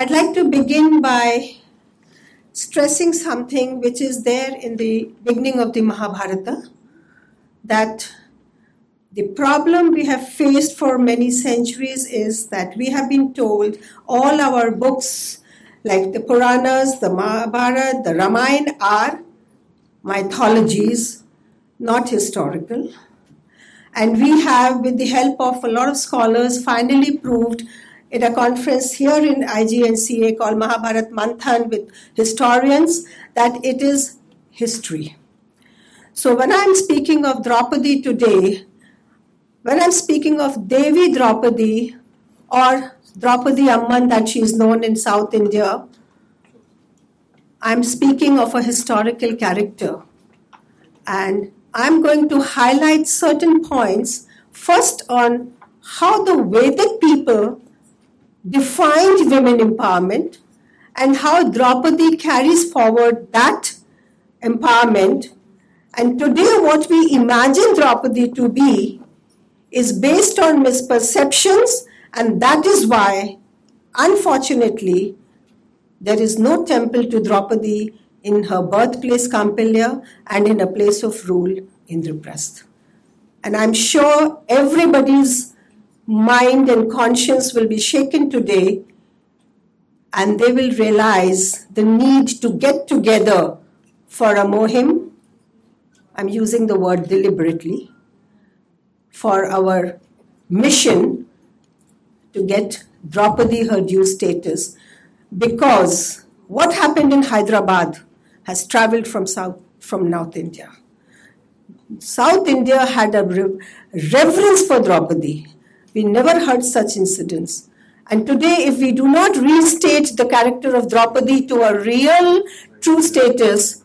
I'd 0.00 0.12
like 0.12 0.32
to 0.34 0.44
begin 0.44 1.02
by 1.02 1.56
stressing 2.52 3.12
something 3.12 3.80
which 3.80 4.00
is 4.00 4.22
there 4.22 4.54
in 4.54 4.76
the 4.76 5.10
beginning 5.24 5.58
of 5.58 5.72
the 5.72 5.80
Mahabharata 5.80 6.70
that 7.64 8.14
the 9.10 9.26
problem 9.40 9.90
we 9.90 10.04
have 10.06 10.28
faced 10.28 10.78
for 10.78 10.98
many 10.98 11.32
centuries 11.32 12.06
is 12.06 12.46
that 12.50 12.76
we 12.76 12.90
have 12.90 13.08
been 13.08 13.34
told 13.34 13.78
all 14.06 14.40
our 14.40 14.70
books, 14.70 15.40
like 15.82 16.12
the 16.12 16.20
Puranas, 16.20 17.00
the 17.00 17.10
Mahabharata, 17.10 18.02
the 18.04 18.14
Ramayana, 18.14 18.76
are 18.80 19.20
mythologies, 20.04 21.24
not 21.80 22.08
historical. 22.08 22.92
And 23.96 24.22
we 24.22 24.42
have, 24.42 24.78
with 24.78 24.96
the 24.96 25.08
help 25.08 25.40
of 25.40 25.64
a 25.64 25.68
lot 25.68 25.88
of 25.88 25.96
scholars, 25.96 26.62
finally 26.62 27.18
proved 27.18 27.64
at 28.10 28.22
a 28.22 28.34
conference 28.34 28.94
here 28.94 29.18
in 29.18 29.42
IGNCA 29.42 30.38
called 30.38 30.58
Mahabharat 30.58 31.10
Manthan 31.10 31.68
with 31.68 31.90
historians 32.14 33.04
that 33.34 33.64
it 33.64 33.82
is 33.82 34.16
history. 34.50 35.16
So 36.12 36.34
when 36.34 36.50
I'm 36.50 36.74
speaking 36.74 37.24
of 37.24 37.44
Draupadi 37.44 38.02
today, 38.02 38.64
when 39.62 39.80
I'm 39.80 39.92
speaking 39.92 40.40
of 40.40 40.66
Devi 40.66 41.12
Draupadi 41.12 41.96
or 42.50 42.96
Draupadi 43.18 43.68
Amman 43.68 44.08
that 44.08 44.28
she 44.28 44.40
is 44.40 44.56
known 44.56 44.82
in 44.82 44.96
South 44.96 45.34
India, 45.34 45.86
I'm 47.60 47.82
speaking 47.82 48.38
of 48.38 48.54
a 48.54 48.62
historical 48.62 49.36
character. 49.36 50.02
And 51.06 51.52
I'm 51.74 52.02
going 52.02 52.28
to 52.30 52.40
highlight 52.40 53.06
certain 53.06 53.62
points 53.64 54.26
first 54.50 55.02
on 55.08 55.54
how 55.82 56.24
the 56.24 56.42
Vedic 56.42 57.00
people 57.00 57.60
defined 58.48 59.30
women 59.30 59.58
empowerment 59.58 60.38
and 60.96 61.16
how 61.16 61.48
Draupadi 61.48 62.16
carries 62.16 62.70
forward 62.72 63.32
that 63.32 63.76
empowerment. 64.42 65.34
And 65.94 66.18
today, 66.18 66.56
what 66.58 66.88
we 66.90 67.12
imagine 67.12 67.74
Draupadi 67.74 68.30
to 68.32 68.48
be 68.48 69.00
is 69.70 69.92
based 69.92 70.38
on 70.38 70.64
misperceptions, 70.64 71.86
and 72.14 72.40
that 72.40 72.64
is 72.64 72.86
why, 72.86 73.38
unfortunately, 73.94 75.16
there 76.00 76.20
is 76.20 76.38
no 76.38 76.64
temple 76.64 77.04
to 77.04 77.22
Draupadi 77.22 77.92
in 78.22 78.44
her 78.44 78.62
birthplace 78.62 79.28
Kampilya 79.28 80.04
and 80.28 80.46
in 80.46 80.60
a 80.60 80.66
place 80.66 81.02
of 81.02 81.28
rule 81.28 81.54
Indraprastha. 81.88 82.64
And 83.42 83.56
I'm 83.56 83.72
sure 83.72 84.42
everybody's 84.48 85.54
mind 86.08 86.70
and 86.70 86.90
conscience 86.90 87.52
will 87.52 87.68
be 87.68 87.78
shaken 87.78 88.30
today 88.30 88.82
and 90.14 90.40
they 90.40 90.50
will 90.50 90.70
realize 90.72 91.66
the 91.66 91.82
need 91.82 92.26
to 92.26 92.50
get 92.54 92.88
together 92.88 93.58
for 94.06 94.34
a 94.34 94.44
mohim. 94.44 95.10
I'm 96.16 96.30
using 96.30 96.66
the 96.66 96.78
word 96.78 97.10
deliberately 97.10 97.92
for 99.10 99.44
our 99.44 100.00
mission 100.48 101.26
to 102.32 102.42
get 102.42 102.84
Draupadi 103.06 103.68
her 103.68 103.82
due 103.82 104.06
status 104.06 104.76
because 105.36 106.24
what 106.46 106.72
happened 106.72 107.12
in 107.12 107.24
Hyderabad 107.24 107.98
has 108.44 108.66
traveled 108.66 109.06
from 109.06 109.26
South 109.26 109.60
from 109.78 110.08
North 110.08 110.36
India. 110.36 110.72
South 111.98 112.48
India 112.48 112.86
had 112.86 113.14
a 113.14 113.22
reverence 113.22 114.66
for 114.66 114.80
Draupadi. 114.80 115.46
We 115.94 116.04
never 116.04 116.44
heard 116.44 116.64
such 116.64 116.96
incidents. 116.96 117.68
And 118.10 118.26
today, 118.26 118.64
if 118.66 118.78
we 118.78 118.92
do 118.92 119.06
not 119.06 119.36
restate 119.36 120.16
the 120.16 120.26
character 120.26 120.74
of 120.74 120.88
Draupadi 120.88 121.46
to 121.46 121.62
a 121.62 121.78
real, 121.78 122.42
true 122.80 123.02
status, 123.02 123.84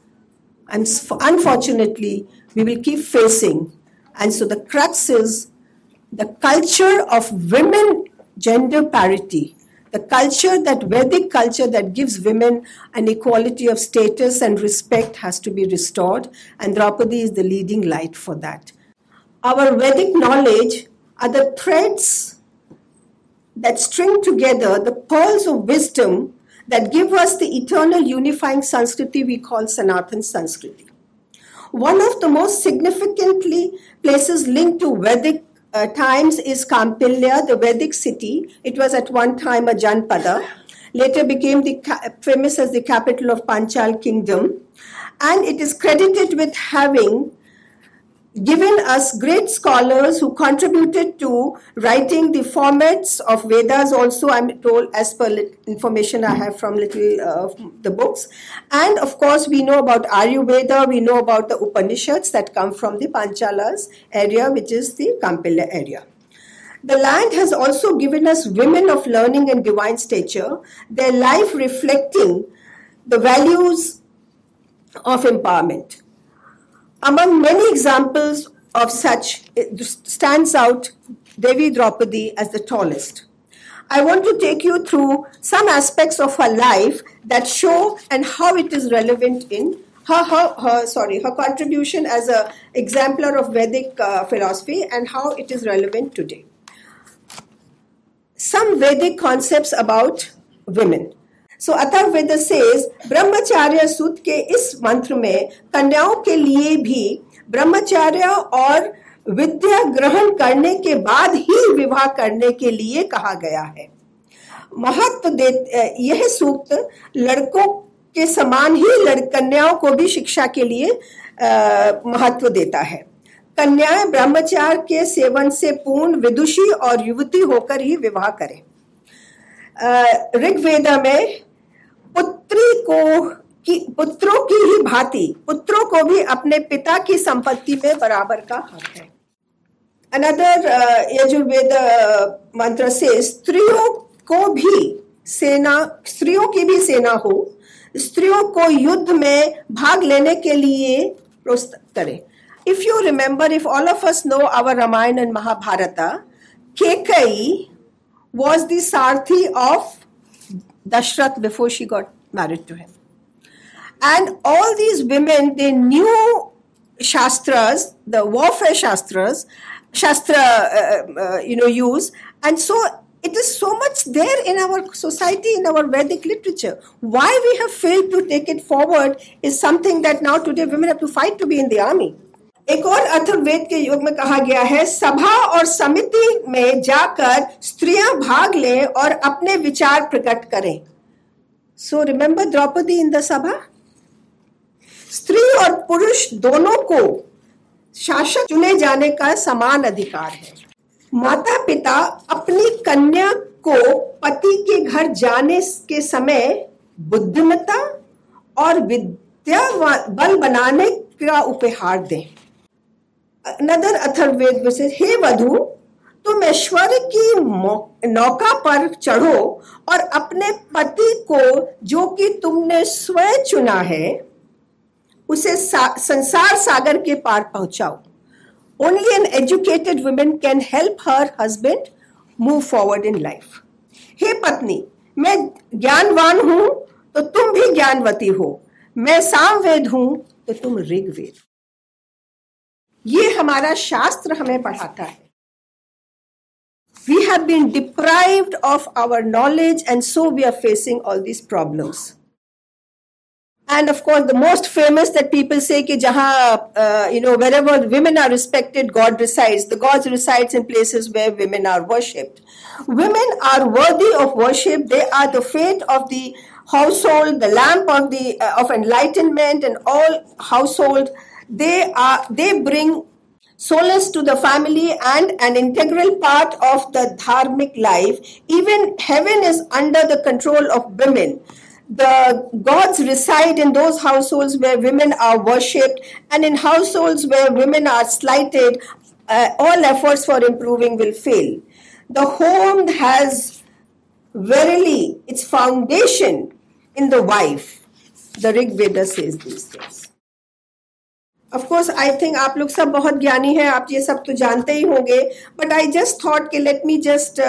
and 0.70 0.88
unfortunately, 1.22 2.28
we 2.56 2.64
will 2.64 2.82
keep 2.82 3.00
facing. 3.00 3.74
And 4.16 4.32
so 4.32 4.46
the 4.46 4.62
crux 4.62 5.10
is 5.10 5.50
the 6.12 6.28
culture 6.40 7.02
of 7.10 7.52
women 7.52 8.06
gender 8.38 8.84
parity 8.84 9.56
the 9.94 10.00
culture, 10.00 10.60
that 10.64 10.84
Vedic 10.86 11.30
culture 11.30 11.68
that 11.68 11.94
gives 11.94 12.20
women 12.20 12.66
an 12.96 13.08
equality 13.08 13.68
of 13.68 13.78
status 13.78 14.42
and 14.42 14.60
respect 14.60 15.18
has 15.18 15.40
to 15.42 15.52
be 15.52 15.68
restored, 15.68 16.30
and 16.60 16.76
Draupadi 16.76 17.22
is 17.22 17.34
the 17.34 17.44
leading 17.44 17.88
light 17.88 18.16
for 18.16 18.34
that. 18.38 18.72
Our 19.44 19.78
Vedic 19.78 20.16
knowledge 20.16 20.88
are 21.24 21.30
the 21.30 21.56
threads 21.58 22.40
that 23.56 23.80
string 23.80 24.22
together 24.22 24.78
the 24.78 24.96
pearls 25.12 25.48
of 25.48 25.70
wisdom 25.74 26.34
that 26.68 26.92
give 26.92 27.14
us 27.14 27.38
the 27.38 27.50
eternal 27.58 28.02
unifying 28.02 28.60
Sanskriti 28.60 29.26
we 29.26 29.38
call 29.38 29.68
Sanatan 29.68 30.20
Sanskriti. 30.20 30.90
One 31.72 32.02
of 32.02 32.20
the 32.20 32.28
most 32.28 32.62
significantly 32.62 33.72
places 34.02 34.48
linked 34.48 34.82
to 34.82 34.98
Vedic 34.98 35.44
uh, 35.74 35.88
times 35.88 36.40
is 36.40 36.66
Kampilya, 36.66 37.48
the 37.48 37.56
Vedic 37.56 37.94
city. 37.94 38.54
It 38.66 38.78
was 38.78 38.94
at 38.94 39.10
one 39.10 39.38
time 39.38 39.70
a 39.70 39.74
Janpada, 39.74 40.46
later 40.94 41.24
became 41.24 41.64
the 41.64 41.76
ca- 41.76 42.10
famous 42.22 42.60
as 42.60 42.74
the 42.74 42.82
capital 42.82 43.32
of 43.32 43.46
Panchal 43.48 44.02
kingdom, 44.02 44.60
and 45.22 45.46
it 45.46 45.62
is 45.62 45.74
credited 45.74 46.38
with 46.38 46.54
having 46.56 47.32
given 48.42 48.80
us 48.86 49.18
great 49.20 49.48
scholars 49.50 50.20
who 50.20 50.34
contributed 50.34 51.20
to 51.20 51.56
writing 51.76 52.32
the 52.32 52.40
formats 52.40 53.20
of 53.22 53.44
Vedas 53.48 53.94
also, 53.94 54.30
I'm 54.30 54.60
told, 54.62 54.90
as 54.96 55.14
per 55.14 55.30
information 55.68 56.24
I 56.24 56.34
have 56.36 56.58
from 56.58 56.76
little 56.76 57.22
uh, 57.22 57.50
the 57.82 57.92
books. 57.92 58.28
And 58.72 58.98
of 59.00 59.20
course, 59.20 59.48
we 59.48 59.62
know 59.62 59.78
about 59.78 60.06
Ayurveda, 60.06 60.88
we 60.88 61.00
know 61.00 61.20
about 61.20 61.50
the 61.50 61.58
Upanishads 61.58 62.32
that 62.32 62.54
come 62.56 62.74
from 62.74 62.98
the 62.98 63.08
Panchalas 63.08 63.90
area, 64.12 64.52
which 64.52 64.72
is 64.72 64.96
the 64.96 65.14
Kampilya 65.22 65.68
area. 65.72 66.04
The 66.84 66.98
land 66.98 67.34
has 67.34 67.54
also 67.54 67.96
given 67.98 68.28
us 68.28 68.48
women 68.48 68.90
of 68.90 69.08
learning 69.08 69.50
and 69.50 69.64
divine 69.64 69.98
stature, 69.98 70.60
their 70.90 71.14
life 71.14 71.54
reflecting 71.54 72.46
the 73.08 73.20
values 73.20 74.02
of 75.06 75.24
empowerment. 75.24 76.03
Among 77.06 77.42
many 77.42 77.70
examples 77.70 78.50
of 78.74 78.90
such, 78.90 79.44
stands 79.82 80.56
out 80.56 80.90
Devi 81.38 81.70
Draupadi 81.70 82.36
as 82.38 82.52
the 82.52 82.60
tallest. 82.60 83.26
I 83.90 84.02
want 84.04 84.24
to 84.24 84.38
take 84.40 84.64
you 84.64 84.86
through 84.86 85.26
some 85.42 85.68
aspects 85.68 86.22
of 86.22 86.36
her 86.38 86.56
life 86.56 87.02
that 87.26 87.46
show 87.46 88.00
and 88.10 88.26
how 88.26 88.56
it 88.56 88.72
is 88.72 88.90
relevant 88.90 89.52
in 89.52 89.84
her, 90.06 90.24
her, 90.24 90.56
her 90.60 90.88
sorry, 90.88 91.22
her 91.22 91.36
contribution 91.36 92.06
as 92.06 92.30
a 92.30 92.52
exemplar 92.74 93.38
of 93.38 93.54
Vedic 93.54 94.00
uh, 94.00 94.24
philosophy 94.26 94.84
and 94.92 95.08
how 95.08 95.32
it 95.32 95.52
is 95.52 95.66
relevant 95.66 96.16
today. 96.16 96.46
Some 98.36 98.80
Vedic 98.80 99.18
concepts 99.18 99.74
about 99.74 100.32
women. 100.66 101.14
So 101.64 101.74
Atharvaveda 101.74 102.36
says 102.40 102.90
Brahmacharya 103.08 103.88
Sukta 103.88 104.18
के 104.26 104.38
इस 104.56 104.72
मंत्र 104.84 105.16
में 105.16 105.48
कन्याओं 105.76 106.16
के 106.24 106.36
लिए 106.36 106.76
भी 106.78 107.04
ब्रह्मचार्य 107.50 108.28
और 108.56 108.92
विद्या 109.30 109.82
ग्रहण 109.92 110.34
करने 110.38 110.74
के 110.78 110.96
बाद 111.02 111.36
ही 111.36 111.68
विवाह 111.74 112.06
करने 112.14 112.52
के 112.54 112.72
लिए 112.72 113.04
कहा 113.04 113.34
गया 113.34 113.62
है 113.78 113.88
महत्व 114.78 115.30
दे 115.32 115.48
यह 116.00 116.28
सूक्त 116.28 116.74
लड़कों 117.18 117.68
के 118.16 118.26
समान 118.28 118.76
ही 118.76 119.16
कन्याओं 119.30 119.74
को 119.76 119.92
भी 119.96 120.08
शिक्षा 120.08 120.46
के 120.48 120.64
लिए 120.64 120.92
महत्व 122.08 122.50
देता 122.50 122.82
है 122.82 122.98
कन्याएँ 123.58 124.06
ब्रह्मचार 124.08 124.78
के 124.82 125.06
सेवन 125.06 125.50
से 125.52 125.72
पूर्ण 125.86 126.20
विदुषी 126.20 126.70
और 126.72 127.08
युवती 127.08 127.40
होकर 127.46 127.82
ही 127.82 127.96
विवाह 127.98 128.30
करें 128.42 128.62
ऋग्वेद 130.38 130.88
में 131.04 131.40
पुत्री 132.18 132.82
को 132.82 133.30
कि, 133.66 133.86
पुत्रों 133.98 134.46
की 134.46 134.56
ही 134.56 134.82
भांति, 134.82 135.36
पुत्रों 135.48 135.86
को 135.86 136.04
भी 136.04 136.24
अपने 136.24 136.60
पिता 136.60 136.98
की 136.98 137.18
संपत्ति 137.18 137.82
में 137.86 138.00
बराबर 138.00 138.36
का 138.36 138.56
हक 138.56 138.98
है। 138.98 139.14
अनदर 140.14 140.70
यजुर्वेद 141.12 141.74
मंत्र 142.56 142.90
से 142.90 143.22
स्त्रियों 143.22 143.94
को 144.32 144.54
भी 144.54 145.04
सेना, 145.26 146.00
स्त्रियों 146.06 146.48
की 146.48 146.64
भी 146.64 146.80
सेना 146.80 147.12
हो, 147.12 147.54
स्त्रियों 147.98 148.44
को 148.44 148.70
युद्ध 148.70 149.10
में 149.10 149.64
भाग 149.72 150.04
लेने 150.04 150.36
के 150.36 150.54
लिए 150.54 151.16
प्रोत्साहित 151.44 151.96
करें। 151.96 152.20
If 152.68 152.82
you 152.82 153.00
remember 153.00 153.52
if 153.52 153.68
all 153.68 153.90
of 153.90 154.06
us 154.06 154.24
know 154.26 154.38
our 154.38 154.76
Ramayana 154.76 155.20
and 155.20 155.34
Mahabharata 155.34 155.96
Kaikeyi 156.78 157.70
was 158.36 158.66
the 158.66 158.80
sarthi 158.92 159.42
of 159.56 159.82
Dashrath 160.88 161.42
before 161.42 161.70
she 161.70 161.86
got 161.86 162.14
married 162.32 162.68
to 162.68 162.76
him. 162.76 162.90
And 164.02 164.38
all 164.44 164.76
these 164.78 165.04
women, 165.04 165.56
they 165.56 165.72
knew 165.72 166.52
shastras, 167.00 167.96
the 168.06 168.26
warfare 168.26 168.76
shastras, 168.76 169.46
shastra, 169.94 170.36
uh, 170.36 171.20
uh, 171.20 171.40
you 171.40 171.56
know, 171.56 171.68
use. 171.68 172.12
And 172.44 172.60
so 172.60 172.76
It 173.24 173.38
is 173.38 173.58
so 173.58 173.74
much 173.78 174.04
there 174.04 174.44
in 174.46 174.60
our 174.60 174.94
society, 174.94 175.54
in 175.56 175.66
our 175.66 175.88
Vedic 175.88 176.26
literature. 176.26 176.78
Why 177.00 177.30
we 177.46 177.58
have 177.60 177.72
failed 177.72 178.12
to 178.12 178.28
take 178.28 178.50
it 178.50 178.62
forward 178.62 179.16
is 179.42 179.58
something 179.58 180.02
that 180.02 180.22
now 180.22 180.40
today 180.40 180.66
women 180.66 180.90
have 180.90 181.00
to 181.00 181.08
fight 181.08 181.40
to 181.40 181.48
be 181.48 181.58
in 181.58 181.70
the 181.70 181.80
army. 181.80 182.18
एक 182.68 182.86
और 182.86 183.00
अथर्वेद 183.00 183.66
के 183.70 183.78
युग 183.78 184.04
में 184.04 184.14
कहा 184.16 184.38
गया 184.40 184.62
है, 184.62 184.86
सभा 184.86 185.36
और 185.48 185.66
समिति 185.66 186.44
में 186.50 186.82
जाकर 186.82 187.46
स्त्रियाँ 187.62 188.16
भाग 188.20 188.56
लें 188.56 188.86
और 188.86 189.12
अपने 189.12 189.56
विचार 189.58 190.08
प्रकट 190.10 190.50
करें। 190.52 190.82
So 191.80 192.04
remember 192.04 192.46
Draupadi 192.46 193.00
in 193.00 193.10
the 193.12 193.22
sabha 193.22 193.54
स्त्री 195.12 195.42
और 195.56 195.74
पुरुष 195.88 196.28
दोनों 196.36 196.76
को 196.84 197.00
शासक 197.96 198.46
चुने 198.50 198.74
जाने 198.76 199.10
का 199.12 199.34
समान 199.36 199.84
अधिकार 199.84 200.32
है। 200.32 200.54
माता 201.14 201.58
पिता 201.66 201.96
अपनी 202.30 202.70
कन्या 202.86 203.32
को 203.68 204.00
पति 204.24 204.56
के 204.70 204.80
घर 204.82 205.08
जाने 205.14 205.60
के 205.90 206.02
समय 206.02 206.70
बुद्धिमता 206.98 207.82
और 208.58 208.80
विद्या 208.82 209.62
बल 210.10 210.36
बनाने 210.38 210.90
का 211.22 211.42
उपहार 211.42 211.98
दें। 212.08 212.24
नदर 213.46 213.96
अथर्वेद 213.98 214.70
से 214.72 214.88
हे 214.94 215.16
वधु 215.18 215.58
तुम 216.26 216.44
ऐश्वर्य 216.44 217.00
की 217.14 218.10
नौका 218.10 218.54
पर 218.60 218.88
चढ़ो 218.94 219.40
और 219.92 220.00
अपने 220.20 220.52
पति 220.76 221.14
को 221.32 221.40
जो 221.86 222.06
कि 222.10 222.30
तुमने 222.44 222.84
स्वयं 222.86 223.44
चुना 223.44 223.80
है 223.82 224.08
उसे 225.30 225.56
सा, 225.56 225.88
संसार 225.98 226.56
सागर 226.58 226.98
के 227.02 227.16
पार 227.18 227.50
पहुंचाओ। 227.54 227.98
Only 228.80 229.14
an 229.16 229.26
educated 229.42 230.04
women 230.06 230.36
can 230.38 230.62
help 230.64 230.98
her 231.08 231.32
husband 231.42 231.88
move 232.40 232.60
forward 232.62 233.06
in 233.06 233.20
life 233.22 233.62
हे 234.20 234.34
पत्नी 234.42 234.84
मैं 235.18 235.36
ज्ञानवान 235.76 236.40
हूँ 236.40 236.68
तो 237.16 237.22
तुम 237.22 237.52
भी 237.54 237.74
ज्ञानवती 237.74 238.28
हो। 238.30 238.60
मैं 238.96 239.20
सामवेद 239.22 239.88
हूँ 239.88 240.16
तो 240.48 240.54
तुम 240.54 240.78
ऋग्वेद 240.80 241.34
ये 243.06 243.30
हमारा 243.34 243.74
शास्त्र 243.76 244.34
हमें 244.38 244.62
पढ़ाता 244.62 245.04
है। 245.04 245.18
We 247.08 247.22
have 247.26 247.44
been 247.46 247.70
deprived 247.70 248.56
of 248.66 248.88
our 248.98 249.24
knowledge 249.24 249.84
and 249.90 250.02
so 250.04 250.30
we 250.32 250.44
are 250.44 250.52
facing 250.62 251.02
all 251.02 251.20
these 251.22 251.40
problems 251.48 252.12
and 253.70 253.90
of course 253.90 254.24
the 254.24 254.36
most 254.36 254.66
famous 254.70 255.10
that 255.10 255.32
people 255.32 255.60
say 255.60 255.82
कि 255.84 255.96
जहाँ 255.98 257.12
you 257.14 257.20
know 257.22 257.36
wherever 257.54 257.88
women 257.88 258.18
are 258.18 258.30
respected 258.30 258.92
god 258.92 259.22
reside 259.22 259.70
the 259.74 259.78
god 259.82 260.08
resides 260.08 260.56
in 260.56 260.64
places 260.64 261.10
where 261.16 261.30
women 261.40 261.66
are 261.68 261.82
worshipped 261.92 262.92
women 263.00 263.38
are 263.52 263.64
worthy 263.80 264.12
of 264.24 264.38
worship 264.38 264.80
they 264.94 265.02
are 265.20 265.28
the 265.36 265.42
fate 265.44 265.84
of 265.84 266.08
the 266.14 266.34
household 267.06 267.38
the 267.40 267.52
lamp 267.54 267.90
of 267.90 268.10
the 268.14 268.52
of 268.60 268.74
enlightenment 268.74 269.64
and 269.64 269.78
all 269.88 270.20
household 270.80 271.10
they 271.50 271.92
are 271.94 272.26
they 272.30 272.62
bring 272.62 273.04
solace 273.58 274.10
to 274.12 274.22
the 274.22 274.36
family 274.36 274.92
and 275.06 275.32
an 275.42 275.56
integral 275.56 276.18
part 276.18 276.54
of 276.56 276.92
the 276.94 277.16
dharmic 277.20 277.78
life. 277.78 278.20
Even 278.48 278.96
heaven 279.00 279.44
is 279.44 279.64
under 279.72 280.02
the 280.02 280.22
control 280.24 280.72
of 280.72 280.92
women. 281.06 281.40
The 281.90 282.50
gods 282.64 283.00
reside 283.00 283.60
in 283.60 283.74
those 283.74 284.02
households 284.02 284.58
where 284.58 284.80
women 284.80 285.14
are 285.14 285.42
worshipped 285.42 286.00
and 286.32 286.44
in 286.44 286.56
households 286.56 287.28
where 287.28 287.52
women 287.52 287.88
are 287.88 288.06
slighted. 288.06 288.82
Uh, 289.30 289.50
all 289.58 289.86
efforts 289.86 290.26
for 290.26 290.44
improving 290.44 290.98
will 290.98 291.14
fail. 291.14 291.62
The 292.10 292.26
home 292.26 292.88
has 292.90 293.64
verily 294.34 295.22
its 295.28 295.44
foundation 295.46 296.52
in 296.96 297.10
the 297.10 297.24
wife. 297.24 297.88
The 298.40 298.52
rig 298.52 298.76
veda 298.76 299.06
says 299.06 299.38
these 299.38 299.66
things 299.66 300.03
of course 301.56 301.90
I 302.00 302.12
think 302.22 302.38
आप 302.38 302.58
लोग 302.58 302.70
सब 302.70 302.88
बहुत 302.92 303.20
ज्ञानी 303.20 303.54
हैं, 303.56 303.68
आप 303.70 303.88
ये 303.92 304.02
सब 304.02 304.22
तो 304.28 304.34
जानते 304.34 304.74
ही 304.74 304.84
होंगे 304.84 305.20
बट 305.60 305.74
आई 305.74 305.88
जस्ट 305.96 306.24
थॉट 306.26 306.50
कि 306.52 306.60
let 306.60 306.82
me 306.86 306.98
just 307.08 307.42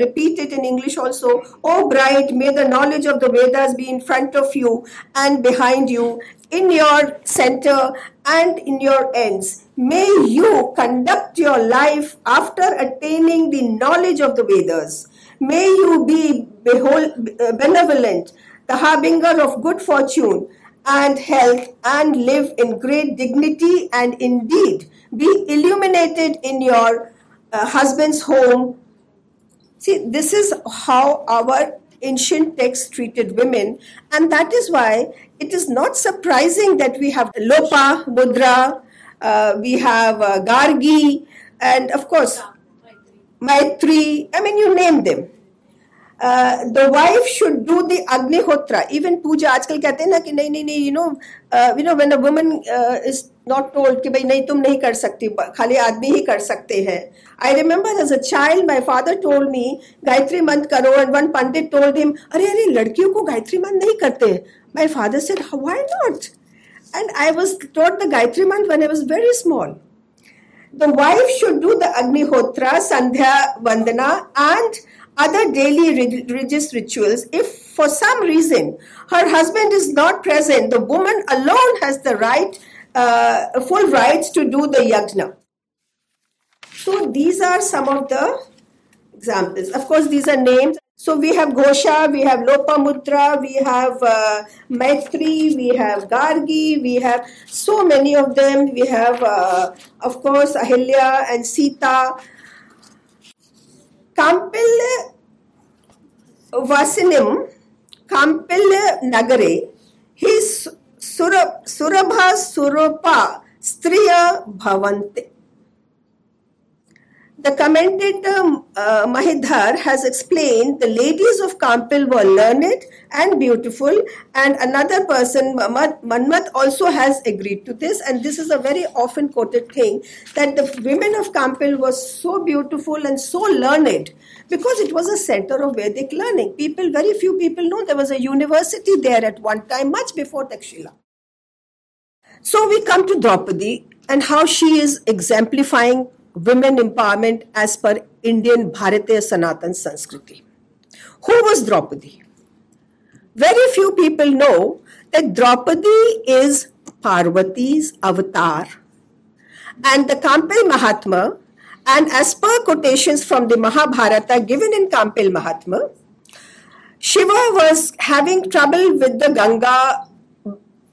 repeat 0.00 0.40
it 0.40 0.52
in 0.52 0.64
English 0.64 0.98
also 0.98 1.36
oh 1.64 1.80
bright 1.88 2.32
may 2.32 2.50
the 2.52 2.66
knowledge 2.74 3.08
of 3.08 3.16
the 3.16 3.30
Vedas 3.36 3.74
be 3.74 3.84
in 3.84 3.98
front 4.08 4.36
of 4.36 4.58
you 4.58 4.82
and 5.18 5.38
behind 5.38 5.90
you 5.90 6.18
in 6.52 6.70
your 6.72 7.12
centre 7.26 7.92
and 8.32 8.58
in 8.58 8.78
your 8.82 9.12
ends 9.16 9.54
may 9.78 10.04
you 10.28 10.62
conduct 10.78 11.40
your 11.40 11.58
life 11.66 12.14
after 12.26 12.76
attaining 12.86 13.50
the 13.52 13.62
knowledge 13.82 14.22
of 14.22 14.32
the 14.32 14.46
Vedas 14.50 15.04
may 15.42 15.64
you 15.64 15.98
be 16.04 16.22
benevolent 16.68 18.30
the 18.70 18.78
harbinger 18.84 19.40
of 19.40 19.58
good 19.60 19.80
fortune 19.80 20.46
and 20.88 21.18
health 21.18 21.68
and 21.84 22.16
live 22.16 22.52
in 22.56 22.78
great 22.78 23.16
dignity 23.16 23.88
and 23.92 24.14
indeed 24.22 24.88
be 25.14 25.44
illuminated 25.48 26.38
in 26.42 26.62
your 26.62 27.12
uh, 27.52 27.66
husband's 27.66 28.22
home. 28.22 28.80
See, 29.78 30.08
this 30.08 30.32
is 30.32 30.54
how 30.86 31.24
our 31.28 31.78
ancient 32.02 32.56
texts 32.56 32.88
treated 32.88 33.36
women, 33.36 33.78
and 34.12 34.32
that 34.32 34.52
is 34.52 34.70
why 34.70 35.12
it 35.38 35.52
is 35.52 35.68
not 35.68 35.96
surprising 35.96 36.78
that 36.78 36.98
we 36.98 37.10
have 37.10 37.30
Lopa, 37.38 38.04
Mudra, 38.08 38.82
uh, 39.20 39.54
we 39.60 39.78
have 39.78 40.20
uh, 40.20 40.40
Gargi, 40.40 41.26
and 41.60 41.90
of 41.90 42.08
course, 42.08 42.40
Maitri. 43.40 44.28
I 44.34 44.40
mean, 44.40 44.58
you 44.58 44.74
name 44.74 45.04
them. 45.04 45.28
The 46.20 46.86
wife 46.94 47.26
should 47.30 47.56
do 47.66 47.80
the 47.82 47.98
Agnihotra 48.12 48.80
even 48.92 49.16
puja 49.24 49.50
आजकल 49.50 49.78
कहते 49.80 50.04
हैं 50.04 50.10
ना 50.10 50.18
कि 50.18 50.32
नहीं 50.32 50.50
नहीं 50.50 50.84
you 50.84 50.92
know 50.92 51.04
you 51.78 51.84
know 51.84 51.94
when 51.94 52.10
a 52.10 52.16
woman 52.24 52.52
is 53.08 53.22
not 53.48 53.72
told 53.74 54.02
कि 54.02 54.08
भाई 54.08 54.22
नहीं, 54.22 54.42
तुम 54.46 54.58
नहीं 54.60 54.78
कर 54.78 54.94
सकती 54.94 55.28
खाली 55.56 55.76
आदमी 55.84 56.10
ही 56.12 56.22
कर 56.24 56.38
सकते 56.38 56.80
हैं। 56.88 57.00
I 57.44 57.54
remember 57.54 58.00
as 58.02 58.12
a 58.12 58.16
child 58.16 58.66
my 58.66 58.80
father 58.88 59.14
told 59.22 59.50
me 59.50 59.78
Gayatri 60.04 60.40
mantra 60.40 60.68
करो 60.76 60.92
and 61.00 61.14
one 61.16 61.28
pandit 61.38 61.70
told 61.72 61.98
him 61.98 62.12
अरे 62.32 62.46
अरे, 62.46 62.64
लड़कियों 62.72 63.12
को 63.12 63.22
गायत्री 63.22 63.58
मंत्र 63.58 63.86
नहीं 63.86 63.96
करते। 64.00 64.32
My 64.76 64.86
father 64.96 65.18
said 65.20 65.44
why 65.54 65.82
not 65.94 66.24
and 66.96 67.10
I 67.16 67.30
was 67.30 67.54
told 67.64 68.02
the 68.02 68.10
Gayatri 68.12 68.44
mantra 68.44 68.68
when 68.68 68.82
I 68.82 68.88
was 68.88 69.04
very 69.12 69.32
small 69.38 69.74
the 70.74 70.94
wife 70.96 71.28
should 71.38 71.60
do 71.60 71.74
the 71.74 71.92
agnihotra 71.98 72.78
sandhya 72.82 73.34
vandana 73.62 74.08
and 74.42 74.74
other 75.18 75.52
daily 75.52 76.22
religious 76.24 76.72
rituals, 76.72 77.26
if 77.32 77.46
for 77.76 77.88
some 77.88 78.22
reason 78.22 78.78
her 79.10 79.28
husband 79.28 79.72
is 79.72 79.92
not 79.92 80.22
present, 80.22 80.70
the 80.70 80.80
woman 80.80 81.22
alone 81.28 81.80
has 81.82 82.02
the 82.02 82.16
right, 82.16 82.58
uh, 82.94 83.60
full 83.60 83.88
rights 83.90 84.30
to 84.30 84.44
do 84.44 84.66
the 84.66 84.78
yajna. 84.78 85.36
So 86.72 87.10
these 87.10 87.40
are 87.40 87.60
some 87.60 87.88
of 87.88 88.08
the 88.08 88.42
examples. 89.14 89.70
Of 89.70 89.86
course, 89.86 90.08
these 90.08 90.28
are 90.28 90.36
names. 90.36 90.78
So 90.96 91.16
we 91.16 91.34
have 91.36 91.50
Ghosha, 91.50 92.10
we 92.10 92.22
have 92.22 92.40
Lopamudra, 92.40 93.40
we 93.40 93.54
have 93.64 94.02
uh, 94.02 94.42
Maitri, 94.68 95.54
we 95.54 95.68
have 95.76 96.08
Gargi, 96.08 96.82
we 96.82 96.96
have 96.96 97.24
so 97.46 97.84
many 97.84 98.16
of 98.16 98.34
them. 98.34 98.72
We 98.74 98.84
have, 98.86 99.22
uh, 99.22 99.74
of 100.00 100.20
course, 100.22 100.56
Ahilya 100.56 101.26
and 101.30 101.46
Sita. 101.46 102.16
Kampilya 104.20 104.96
वसिनिं 106.52 107.28
नगरे 109.14 109.52
ही 110.20 110.40
सुर 110.40 111.34
सुरभा 111.68 112.34
सुरपा 112.34 113.18
स्त्रिया 113.70 114.20
भवन्ति 114.64 115.22
The 117.40 117.52
commentator 117.52 118.64
uh, 118.76 119.06
Mahidhar 119.06 119.78
has 119.78 120.04
explained 120.04 120.80
the 120.80 120.88
ladies 120.88 121.38
of 121.38 121.56
Kampil 121.58 122.12
were 122.12 122.28
learned 122.28 122.82
and 123.12 123.38
beautiful, 123.38 123.96
and 124.34 124.56
another 124.56 125.04
person, 125.06 125.56
Manmat, 125.56 126.50
also 126.52 126.86
has 126.86 127.22
agreed 127.26 127.64
to 127.66 127.74
this. 127.74 128.00
And 128.00 128.24
this 128.24 128.40
is 128.40 128.50
a 128.50 128.58
very 128.58 128.86
often 128.86 129.28
quoted 129.28 129.70
thing 129.70 130.02
that 130.34 130.56
the 130.56 130.82
women 130.82 131.14
of 131.14 131.32
Kampil 131.32 131.78
were 131.78 131.92
so 131.92 132.44
beautiful 132.44 133.06
and 133.06 133.20
so 133.20 133.38
learned 133.38 134.10
because 134.48 134.80
it 134.80 134.92
was 134.92 135.08
a 135.08 135.16
center 135.16 135.62
of 135.62 135.76
Vedic 135.76 136.12
learning. 136.12 136.54
People, 136.54 136.90
very 136.90 137.14
few 137.14 137.38
people 137.38 137.68
know 137.68 137.84
there 137.84 137.94
was 137.94 138.10
a 138.10 138.20
university 138.20 138.96
there 138.96 139.24
at 139.24 139.38
one 139.38 139.64
time, 139.68 139.92
much 139.92 140.12
before 140.16 140.48
Takshila. 140.48 140.92
So 142.40 142.68
we 142.68 142.82
come 142.82 143.06
to 143.06 143.20
Draupadi 143.20 143.86
and 144.08 144.24
how 144.24 144.44
she 144.44 144.80
is 144.80 145.02
exemplifying 145.06 146.08
women 146.44 146.76
empowerment 146.76 147.44
as 147.54 147.76
per 147.76 148.00
Indian 148.22 148.70
Bharatiya 148.70 149.22
Sanatan 149.22 149.70
Sanskriti. 149.70 150.42
Who 151.26 151.32
was 151.44 151.64
Draupadi? 151.66 152.22
Very 153.34 153.72
few 153.72 153.92
people 153.92 154.30
know 154.30 154.80
that 155.12 155.34
Draupadi 155.34 156.22
is 156.26 156.68
Parvati's 157.02 157.92
avatar. 158.02 158.66
And 159.84 160.08
the 160.08 160.16
Kampil 160.16 160.66
Mahatma 160.68 161.38
And 161.90 162.10
as 162.12 162.34
per 162.34 162.54
quotations 162.64 163.24
from 163.24 163.48
the 163.48 163.56
Mahabharata 163.56 164.40
given 164.40 164.74
in 164.74 164.88
Kampil 164.90 165.32
Mahatma, 165.32 165.88
Shiva 166.98 167.38
was 167.58 167.94
having 167.98 168.50
trouble 168.50 168.98
with 168.98 169.18
the 169.18 169.32
Ganga, 169.32 170.06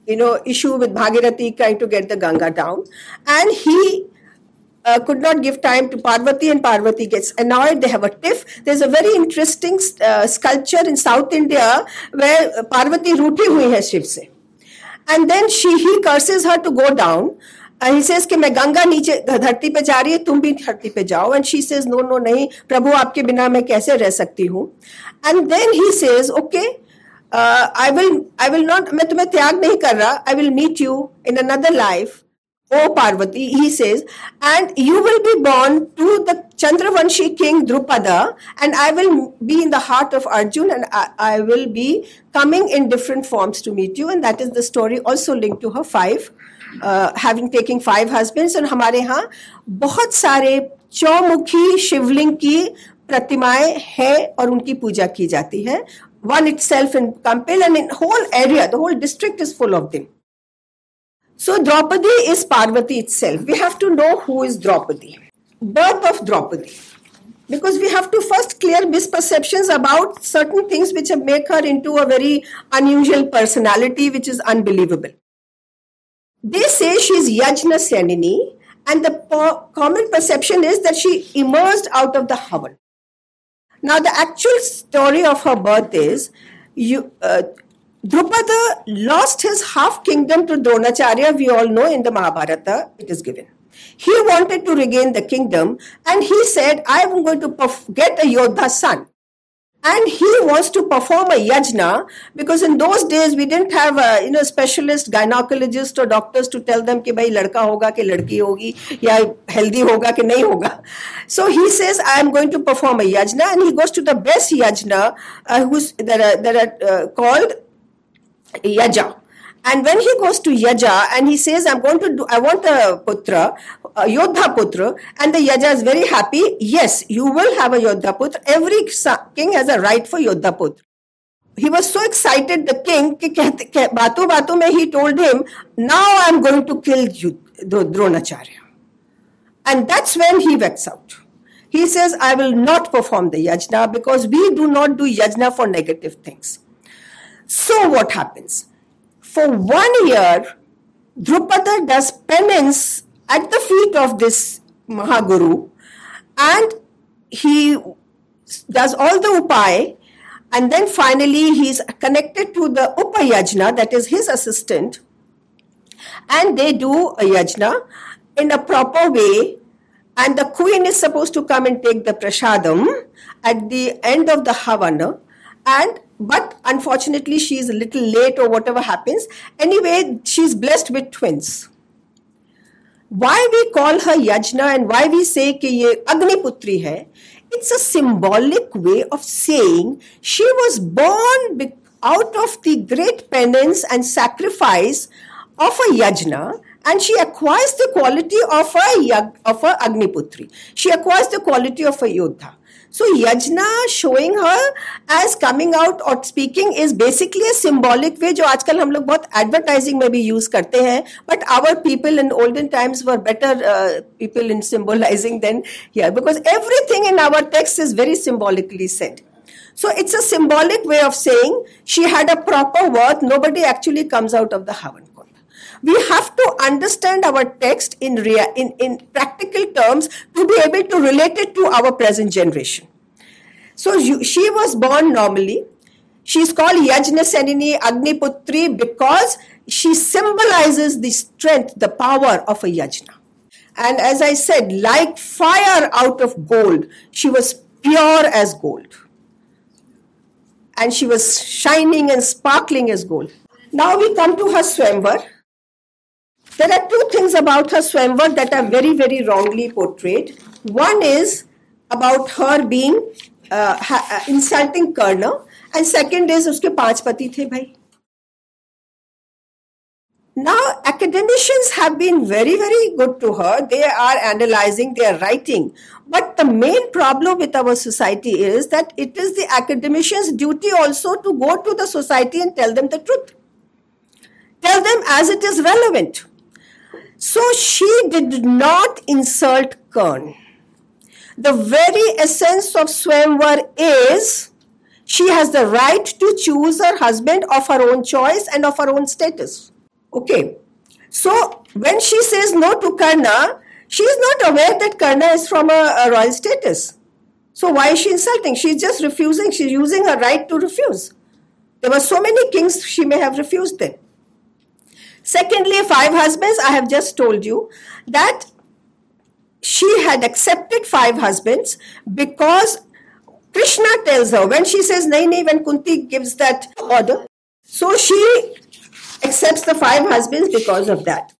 you 0.06 0.16
know, 0.16 0.40
issue 0.46 0.76
with 0.76 0.94
Bhagirathi 0.94 1.54
trying 1.54 1.78
to 1.80 1.86
get 1.86 2.08
the 2.08 2.16
Ganga 2.16 2.50
down. 2.50 2.84
And 3.26 3.52
he 3.54 4.06
uh, 4.86 4.98
could 5.00 5.20
not 5.20 5.42
give 5.42 5.60
time 5.60 5.90
to 5.90 5.98
Parvati, 5.98 6.50
and 6.50 6.62
Parvati 6.62 7.06
gets 7.06 7.32
annoyed. 7.38 7.80
They 7.80 7.88
have 7.88 8.04
a 8.04 8.10
tiff. 8.10 8.44
There's 8.64 8.80
a 8.80 8.88
very 8.88 9.14
interesting 9.14 9.78
uh, 10.00 10.26
sculpture 10.26 10.86
in 10.86 10.96
South 10.96 11.32
India 11.32 11.84
where 12.12 12.64
Parvati 12.72 13.18
रूठी 13.18 13.46
हुई 13.52 13.70
है 13.72 13.82
शिव 13.82 14.02
से. 14.14 14.28
And 15.08 15.30
then 15.30 15.48
she 15.50 15.76
he 15.84 16.00
curses 16.02 16.44
her 16.44 16.58
to 16.58 16.70
go 16.72 16.94
down. 16.94 17.30
And 17.80 17.96
he 17.96 18.02
says 18.02 18.26
कि 18.26 18.36
मैं 18.36 18.54
गंगा 18.56 18.84
नीचे 18.84 19.14
धरती 19.28 19.68
पे 19.70 19.80
जा 19.82 20.00
रही 20.00 20.12
है 20.12 20.18
तुम 20.24 20.40
भी 20.40 20.52
धरती 20.64 20.88
पे 20.90 21.02
जाओ 21.04 21.34
and 21.34 21.44
she 21.44 21.60
says 21.62 21.86
no 21.88 22.00
no 22.08 22.18
नहीं 22.18 22.46
प्रभु 22.68 22.92
आपके 22.98 23.22
बिना 23.22 23.48
मैं 23.48 23.64
कैसे 23.66 23.96
रह 23.96 24.10
सकती 24.10 24.46
हूँ 24.46 24.64
and 25.26 25.40
then 25.48 25.72
he 25.80 25.90
says 25.98 26.30
okay 26.40 26.66
I 27.32 27.90
will 27.96 28.20
I 28.40 28.48
will 28.50 28.64
not 28.66 28.92
मैं 28.94 29.08
तुम्हें 29.08 29.28
त्याग 29.30 29.60
नहीं 29.60 29.76
कर 29.84 29.96
रहा 29.96 30.12
I 30.28 30.34
will 30.34 30.50
meet 30.54 30.80
you 30.80 30.96
in 31.28 31.36
another 31.36 31.72
life 31.74 32.22
o 32.70 32.88
Parvati 32.94 33.46
he 33.48 33.68
says 33.70 34.04
and 34.44 34.68
you 34.78 35.00
will 35.00 35.18
be 35.26 35.34
born 35.40 35.78
to 35.98 36.16
the 36.18 36.34
Chandravanshi 36.58 37.28
king 37.40 37.62
Drupad 37.66 38.06
and 38.62 38.74
I 38.74 38.90
will 38.92 39.10
be 39.42 39.60
in 39.62 39.70
the 39.70 39.80
heart 39.82 40.14
of 40.14 40.26
Arjun 40.28 40.70
and 40.70 40.84
I 40.94 41.40
will 41.40 41.64
be 41.72 41.92
coming 42.34 42.70
in 42.76 42.88
different 42.88 43.24
forms 43.26 43.62
to 43.64 43.72
meet 43.74 43.98
you 43.98 44.10
and 44.10 44.24
that 44.24 44.40
is 44.40 44.50
the 44.50 44.60
story 44.70 44.98
also 45.06 45.34
link 45.34 45.58
to 45.62 45.70
her 45.76 45.82
five 45.92 46.28
having 47.18 47.50
taking 47.50 47.80
five 47.80 48.14
husbands 48.16 48.56
and 48.56 48.66
हमारे 48.66 48.98
यहाँ 48.98 49.28
बहुत 49.84 50.14
सारे 50.14 50.58
चौमुखी 50.94 51.78
शिवलिंग 51.78 52.34
की 52.36 52.58
प्रतिमाएँ 53.08 53.72
है 53.88 54.14
और 54.38 54.50
उनकी 54.50 54.74
पूजा 54.74 55.06
की 55.16 55.26
जाती 55.26 55.62
है। 55.62 55.84
One 56.26 56.46
itself 56.60 56.96
in 56.96 57.10
Kampil 57.26 57.62
and 57.62 57.76
in 57.76 57.88
whole 58.00 58.26
area 58.34 58.66
the 58.66 58.74
whole 58.74 58.94
district 59.00 59.42
is 59.42 59.54
full 59.58 59.74
of 59.74 59.90
them 59.92 60.06
So 61.36 61.62
Draupadi 61.62 62.08
is 62.32 62.44
Parvati 62.44 62.98
itself. 62.98 63.42
We 63.42 63.58
have 63.58 63.78
to 63.80 63.94
know 63.94 64.20
who 64.20 64.42
is 64.42 64.56
Draupadi. 64.58 65.18
Birth 65.60 66.04
of 66.10 66.26
Draupadi. 66.26 66.72
Because 67.48 67.78
we 67.78 67.88
have 67.90 68.10
to 68.10 68.20
first 68.22 68.58
clear 68.58 68.82
misperceptions 68.82 69.72
about 69.72 70.24
certain 70.24 70.68
things 70.68 70.92
which 70.92 71.10
make 71.14 71.46
her 71.48 71.64
into 71.64 71.98
a 71.98 72.06
very 72.06 72.42
unusual 72.72 73.26
personality, 73.26 74.10
which 74.10 74.26
is 74.28 74.40
unbelievable. 74.40 75.10
They 76.42 76.62
say 76.62 76.96
she 76.98 77.14
is 77.14 77.30
Yajna 77.30 77.76
Senini, 77.76 78.56
and 78.86 79.04
the 79.04 79.10
po- 79.30 79.68
common 79.74 80.10
perception 80.10 80.64
is 80.64 80.82
that 80.82 80.96
she 80.96 81.30
emerged 81.34 81.86
out 81.92 82.16
of 82.16 82.28
the 82.28 82.34
Havan. 82.34 82.76
Now, 83.82 83.98
the 84.00 84.12
actual 84.16 84.58
story 84.60 85.24
of 85.24 85.42
her 85.42 85.54
birth 85.54 85.94
is 85.94 86.30
you, 86.74 87.12
uh, 87.22 87.42
Drupada 88.06 88.84
lost 88.86 89.42
his 89.42 89.62
half 89.74 90.04
kingdom 90.04 90.46
to 90.46 90.56
Dronacharya, 90.56 91.36
we 91.36 91.48
all 91.48 91.68
know 91.68 91.90
in 91.90 92.02
the 92.02 92.12
Mahabharata, 92.12 92.90
it 92.98 93.10
is 93.10 93.20
given. 93.22 93.46
He 93.96 94.12
wanted 94.22 94.64
to 94.66 94.74
regain 94.74 95.12
the 95.12 95.22
kingdom 95.22 95.78
and 96.06 96.22
he 96.22 96.44
said, 96.44 96.82
I 96.86 97.00
am 97.00 97.24
going 97.24 97.40
to 97.40 97.48
perf- 97.48 97.92
get 97.92 98.18
a 98.22 98.26
Yodha 98.26 98.70
son. 98.70 99.06
And 99.84 100.08
he 100.08 100.30
wants 100.40 100.70
to 100.70 100.82
perform 100.88 101.30
a 101.30 101.48
yajna 101.48 102.08
because 102.34 102.62
in 102.64 102.76
those 102.76 103.04
days 103.04 103.36
we 103.36 103.46
didn't 103.46 103.72
have 103.72 103.96
a 103.98 104.24
you 104.24 104.32
know 104.32 104.42
specialist 104.42 105.12
gynecologist 105.12 105.96
or 106.02 106.06
doctors 106.06 106.48
to 106.48 106.60
tell 106.60 106.82
them 106.82 107.02
ki 107.02 107.12
bhai 107.12 107.30
ladka 107.30 107.62
hoga 107.68 107.94
ki 107.94 108.02
ladki 108.08 108.40
hogi 108.40 108.72
ya 109.00 109.18
healthy 109.48 109.82
hoga 109.82 110.12
ki 110.16 110.22
nahi 110.22 110.42
hoga. 110.42 110.82
So 111.28 111.46
he 111.46 111.70
says 111.70 112.00
I 112.00 112.18
am 112.18 112.32
going 112.32 112.50
to 112.50 112.58
perform 112.58 112.98
a 112.98 113.04
yajna 113.04 113.52
and 113.52 113.62
he 113.62 113.72
goes 113.72 113.92
to 113.92 114.02
the 114.02 114.16
best 114.16 114.50
yajna 114.50 115.14
uh, 115.46 115.64
who's 115.68 115.92
that 115.92 116.20
are, 116.20 116.42
that 116.42 116.56
are 116.56 116.88
uh, 116.90 117.06
called 117.08 117.52
Yaja. 118.54 119.20
And 119.64 119.84
when 119.84 120.00
he 120.00 120.10
goes 120.20 120.38
to 120.40 120.50
Yaja 120.50 121.06
and 121.14 121.26
he 121.28 121.36
says, 121.36 121.66
I'm 121.66 121.80
going 121.80 121.98
to 121.98 122.16
do, 122.16 122.26
I 122.28 122.38
want 122.38 122.64
a 122.64 123.02
putra, 123.04 123.58
a 123.96 124.04
Yodha 124.04 124.54
putra, 124.54 124.96
and 125.18 125.34
the 125.34 125.38
Yaja 125.38 125.74
is 125.74 125.82
very 125.82 126.06
happy. 126.06 126.56
Yes, 126.60 127.04
you 127.08 127.24
will 127.24 127.58
have 127.58 127.72
a 127.72 127.78
Yodha 127.78 128.16
putra. 128.16 128.40
Every 128.46 128.86
king 129.34 129.52
has 129.54 129.68
a 129.68 129.80
right 129.80 130.06
for 130.06 130.20
Yodha 130.20 130.56
putra. 130.56 130.82
He 131.56 131.70
was 131.70 131.90
so 131.90 132.04
excited, 132.04 132.68
the 132.68 132.82
king, 132.84 133.16
bato 133.16 134.28
bato 134.28 134.58
mein 134.58 134.72
he 134.72 134.90
told 134.90 135.18
him, 135.18 135.42
now 135.76 136.04
I'm 136.26 136.42
going 136.42 136.66
to 136.66 136.80
kill 136.82 137.08
you, 137.08 137.42
Dronacharya. 137.64 138.60
And 139.64 139.88
that's 139.88 140.16
when 140.16 140.40
he 140.40 140.56
vexed 140.56 140.86
out. 140.86 141.16
He 141.70 141.86
says, 141.86 142.14
I 142.20 142.34
will 142.34 142.52
not 142.52 142.92
perform 142.92 143.30
the 143.30 143.44
yajna 143.46 143.92
because 143.92 144.28
we 144.28 144.54
do 144.54 144.68
not 144.68 144.96
do 144.96 145.04
yajna 145.04 145.54
for 145.56 145.66
negative 145.66 146.16
things. 146.16 146.60
So 147.46 147.88
what 147.88 148.12
happens? 148.12 148.66
For 149.20 149.50
one 149.50 150.06
year, 150.06 150.56
Drupada 151.18 151.86
does 151.86 152.10
penance 152.12 153.04
at 153.28 153.50
the 153.50 153.58
feet 153.58 153.96
of 153.96 154.18
this 154.18 154.60
Mahaguru 154.88 155.70
and 156.38 156.74
he 157.30 157.76
does 158.70 158.94
all 158.94 159.20
the 159.20 159.42
upay 159.42 159.96
and 160.52 160.70
then 160.70 160.86
finally 160.86 161.54
he's 161.54 161.80
connected 161.98 162.54
to 162.54 162.68
the 162.68 162.94
Upayaja 162.96 163.74
that 163.76 163.92
is 163.92 164.08
his 164.08 164.28
assistant 164.28 165.00
and 166.28 166.58
they 166.58 166.72
do 166.72 167.08
a 167.18 167.24
yajna 167.24 167.86
in 168.36 168.50
a 168.52 168.58
proper 168.58 169.10
way 169.10 169.58
and 170.16 170.38
the 170.38 170.44
queen 170.44 170.86
is 170.86 170.98
supposed 170.98 171.34
to 171.34 171.44
come 171.44 171.66
and 171.66 171.82
take 171.82 172.04
the 172.04 172.14
prasadam 172.14 172.86
at 173.42 173.68
the 173.70 173.98
end 174.04 174.30
of 174.30 174.44
the 174.44 174.52
havana 174.52 175.18
and 175.66 176.00
but 176.18 176.58
unfortunately 176.64 177.38
she 177.38 177.58
is 177.58 177.68
a 177.68 177.72
little 177.72 178.02
late 178.02 178.38
or 178.38 178.48
whatever 178.48 178.80
happens. 178.80 179.26
Anyway 179.58 180.20
she's 180.24 180.54
blessed 180.54 180.90
with 180.90 181.10
twins. 181.10 181.68
Why 183.08 183.48
we 183.52 183.70
call 183.70 184.00
her 184.00 184.16
yajna 184.16 184.74
and 184.74 184.88
why 184.88 185.06
we 185.06 185.24
say 185.24 185.58
ki 185.58 185.68
ye 185.68 185.94
agniputri 186.06 186.84
hai 186.84 187.06
it's 187.52 187.70
a 187.70 187.78
symbolic 187.78 188.74
way 188.74 189.04
of 189.04 189.22
saying 189.22 190.02
she 190.20 190.44
was 190.44 190.80
born 190.80 191.72
out 192.02 192.36
of 192.36 192.60
the 192.62 192.76
great 192.76 193.30
penance 193.30 193.84
and 193.90 194.04
sacrifice 194.04 195.08
of 195.58 195.78
a 195.88 195.92
yajna 195.92 196.60
and 196.84 197.00
she 197.00 197.14
acquires 197.18 197.74
the 197.74 197.88
quality 197.92 198.36
of 198.50 198.74
a, 198.74 199.32
of 199.44 199.64
a 199.64 199.72
agniputri. 199.86 200.50
She 200.74 200.90
acquires 200.90 201.28
the 201.28 201.40
quality 201.40 201.84
of 201.84 202.00
a 202.02 202.06
yodha. 202.06 202.55
So 202.96 203.06
yajna 203.20 203.64
showing 203.94 204.36
her 204.42 204.60
as 205.20 205.34
coming 205.46 205.74
out 205.74 206.00
or 206.10 206.14
speaking 206.24 206.72
is 206.84 206.92
basically 207.04 207.48
a 207.50 207.56
symbolic 207.60 208.20
way 208.20 208.32
जो 208.40 208.44
आजकल 208.44 208.80
हम 208.80 208.90
लोग 208.92 209.04
बहुत 209.06 209.28
advertising 209.42 209.98
में 210.02 210.08
भी 210.10 210.22
use 210.30 210.48
करते 210.56 210.82
हैं 210.82 211.02
our 211.56 211.74
people 211.88 212.18
in 212.18 212.32
olden 212.32 212.68
times 212.68 213.04
were 213.04 213.18
better 213.18 213.52
uh, 213.72 214.00
people 214.18 214.50
in 214.50 214.62
symbolizing 214.62 215.40
than 215.40 215.62
here 215.92 216.10
because 216.10 216.40
everything 216.54 217.06
in 217.06 217.18
our 217.18 217.42
text 217.56 217.78
is 217.78 217.92
very 217.92 218.14
symbolically 218.14 218.88
said. 218.88 219.22
So 219.74 219.90
it's 219.90 220.14
a 220.14 220.22
symbolic 220.22 220.84
way 220.84 221.00
of 221.00 221.14
saying 221.14 221.64
she 221.84 222.04
had 222.04 222.30
a 222.30 222.40
proper 222.40 222.88
worth. 222.90 223.22
Nobody 223.22 223.64
actually 223.64 224.04
comes 224.04 224.32
out 224.32 224.52
of 224.52 224.64
the 224.66 224.72
Havan 224.72 225.06
we 225.82 225.94
have 226.08 226.34
to 226.36 226.56
understand 226.62 227.24
our 227.24 227.44
text 227.44 227.96
in, 228.00 228.16
rea- 228.16 228.52
in, 228.56 228.72
in 228.78 228.98
practical 229.12 229.66
terms 229.72 230.08
to 230.34 230.46
be 230.46 230.60
able 230.64 230.88
to 230.88 230.96
relate 230.96 231.38
it 231.38 231.54
to 231.54 231.66
our 231.66 231.92
present 231.92 232.32
generation. 232.32 232.88
So 233.74 233.94
you, 233.94 234.24
she 234.24 234.48
was 234.50 234.74
born 234.74 235.12
normally. 235.12 235.64
She 236.24 236.40
is 236.40 236.52
called 236.52 236.88
Yajna 236.88 237.20
Senini 237.20 237.78
Agniputri 237.78 238.76
because 238.76 239.38
she 239.68 239.94
symbolizes 239.94 241.00
the 241.00 241.10
strength, 241.10 241.74
the 241.76 241.88
power 241.88 242.44
of 242.48 242.62
a 242.64 242.68
yajna. 242.68 243.14
And 243.76 243.98
as 243.98 244.22
I 244.22 244.34
said, 244.34 244.72
like 244.72 245.18
fire 245.18 245.90
out 245.92 246.20
of 246.20 246.48
gold, 246.48 246.86
she 247.10 247.28
was 247.28 247.54
pure 247.82 248.24
as 248.26 248.54
gold. 248.54 248.88
And 250.78 250.92
she 250.92 251.06
was 251.06 251.42
shining 251.42 252.10
and 252.10 252.22
sparkling 252.22 252.90
as 252.90 253.04
gold. 253.04 253.32
Now 253.72 253.98
we 253.98 254.14
come 254.14 254.36
to 254.36 254.50
her 254.52 254.62
Swamvar. 254.62 255.24
There 256.61 256.71
are 256.71 256.87
two 256.87 257.09
things 257.11 257.33
about 257.33 257.71
her 257.71 257.79
Swamvar 257.79 258.35
that 258.35 258.53
are 258.53 258.63
very, 258.63 258.95
very 258.95 259.23
wrongly 259.23 259.71
portrayed. 259.71 260.37
One 260.61 261.01
is 261.01 261.45
about 261.89 262.29
her 262.31 262.63
being 262.63 263.13
uh, 263.49 263.77
ha- 263.77 264.07
uh, 264.11 264.31
insulting 264.31 264.93
Karna, 264.93 265.31
and 265.73 265.87
second 265.87 266.29
is 266.29 266.45
uske 266.45 266.75
पांच 266.75 267.01
पति 267.01 267.33
the 267.33 267.45
bhai. 267.45 267.73
Now, 270.35 270.59
academicians 270.85 271.71
have 271.71 271.97
been 271.97 272.27
very, 272.27 272.55
very 272.55 272.95
good 272.95 273.19
to 273.21 273.33
her. 273.33 273.67
They 273.67 273.83
are 273.83 274.17
analyzing, 274.17 274.93
they 274.93 275.05
are 275.05 275.17
writing. 275.17 275.73
But 276.07 276.37
the 276.37 276.45
main 276.45 276.91
problem 276.91 277.39
with 277.39 277.55
our 277.55 277.75
society 277.75 278.43
is 278.43 278.67
that 278.67 278.93
it 278.97 279.17
is 279.17 279.35
the 279.35 279.47
academician's 279.51 280.31
duty 280.31 280.71
also 280.71 281.15
to 281.15 281.33
go 281.33 281.61
to 281.63 281.73
the 281.73 281.87
society 281.87 282.39
and 282.39 282.55
tell 282.55 282.71
them 282.71 282.89
the 282.89 282.99
truth. 282.99 283.33
Tell 284.61 284.83
them 284.83 285.01
as 285.09 285.29
it 285.29 285.43
is 285.43 285.59
relevant. 285.63 286.25
so 287.16 287.40
she 287.52 288.02
did 288.08 288.44
not 288.44 289.00
insult 289.06 289.76
Karna. 289.90 290.34
the 291.38 291.52
very 291.52 292.04
essence 292.18 292.74
of 292.74 292.86
Swayamvar 292.88 293.68
is 293.76 294.50
she 295.04 295.28
has 295.28 295.50
the 295.52 295.66
right 295.66 296.04
to 296.04 296.36
choose 296.42 296.80
her 296.80 296.98
husband 296.98 297.44
of 297.54 297.66
her 297.68 297.80
own 297.90 298.02
choice 298.02 298.48
and 298.52 298.64
of 298.64 298.76
her 298.78 298.88
own 298.90 299.06
status. 299.06 299.70
Okay. 300.12 300.56
So 301.10 301.64
when 301.74 302.00
she 302.00 302.20
says 302.22 302.52
no 302.54 302.80
to 302.80 302.96
Karna, 302.96 303.60
she 303.88 304.02
is 304.02 304.18
not 304.18 304.50
aware 304.50 304.78
that 304.78 304.98
Karna 304.98 305.26
is 305.26 305.48
from 305.48 305.70
a, 305.70 305.94
a 306.06 306.10
royal 306.10 306.32
status. 306.32 306.94
So 307.52 307.70
why 307.70 307.90
is 307.90 308.00
she 308.00 308.10
insulting? 308.12 308.54
She's 308.54 308.80
just 308.80 309.02
refusing. 309.02 309.50
She's 309.50 309.70
using 309.70 310.04
her 310.06 310.18
right 310.18 310.48
to 310.48 310.56
refuse. 310.56 311.12
There 311.80 311.90
were 311.90 312.00
so 312.00 312.20
many 312.20 312.50
kings 312.50 312.84
she 312.84 313.04
may 313.04 313.18
have 313.18 313.38
refused 313.38 313.78
then. 313.78 313.94
Secondly, 315.25 315.81
five 315.83 316.13
husbands, 316.13 316.59
I 316.59 316.71
have 316.71 316.89
just 316.89 317.15
told 317.17 317.45
you 317.45 317.69
that 318.07 318.45
she 319.61 320.01
had 320.03 320.23
accepted 320.23 320.85
five 320.85 321.17
husbands 321.17 321.77
because 322.13 322.81
Krishna 323.53 323.89
tells 324.05 324.31
her 324.31 324.47
when 324.47 324.65
she 324.65 324.81
says 324.81 325.05
Nahi 325.07 325.27
Nahi, 325.27 325.45
when 325.45 325.63
Kunti 325.63 326.03
gives 326.03 326.35
that 326.35 326.67
order, 326.81 327.25
so 327.63 327.95
she 327.97 328.55
accepts 329.23 329.61
the 329.63 329.75
five 329.75 330.07
husbands 330.07 330.49
because 330.53 330.89
of 330.89 331.05
that. 331.05 331.33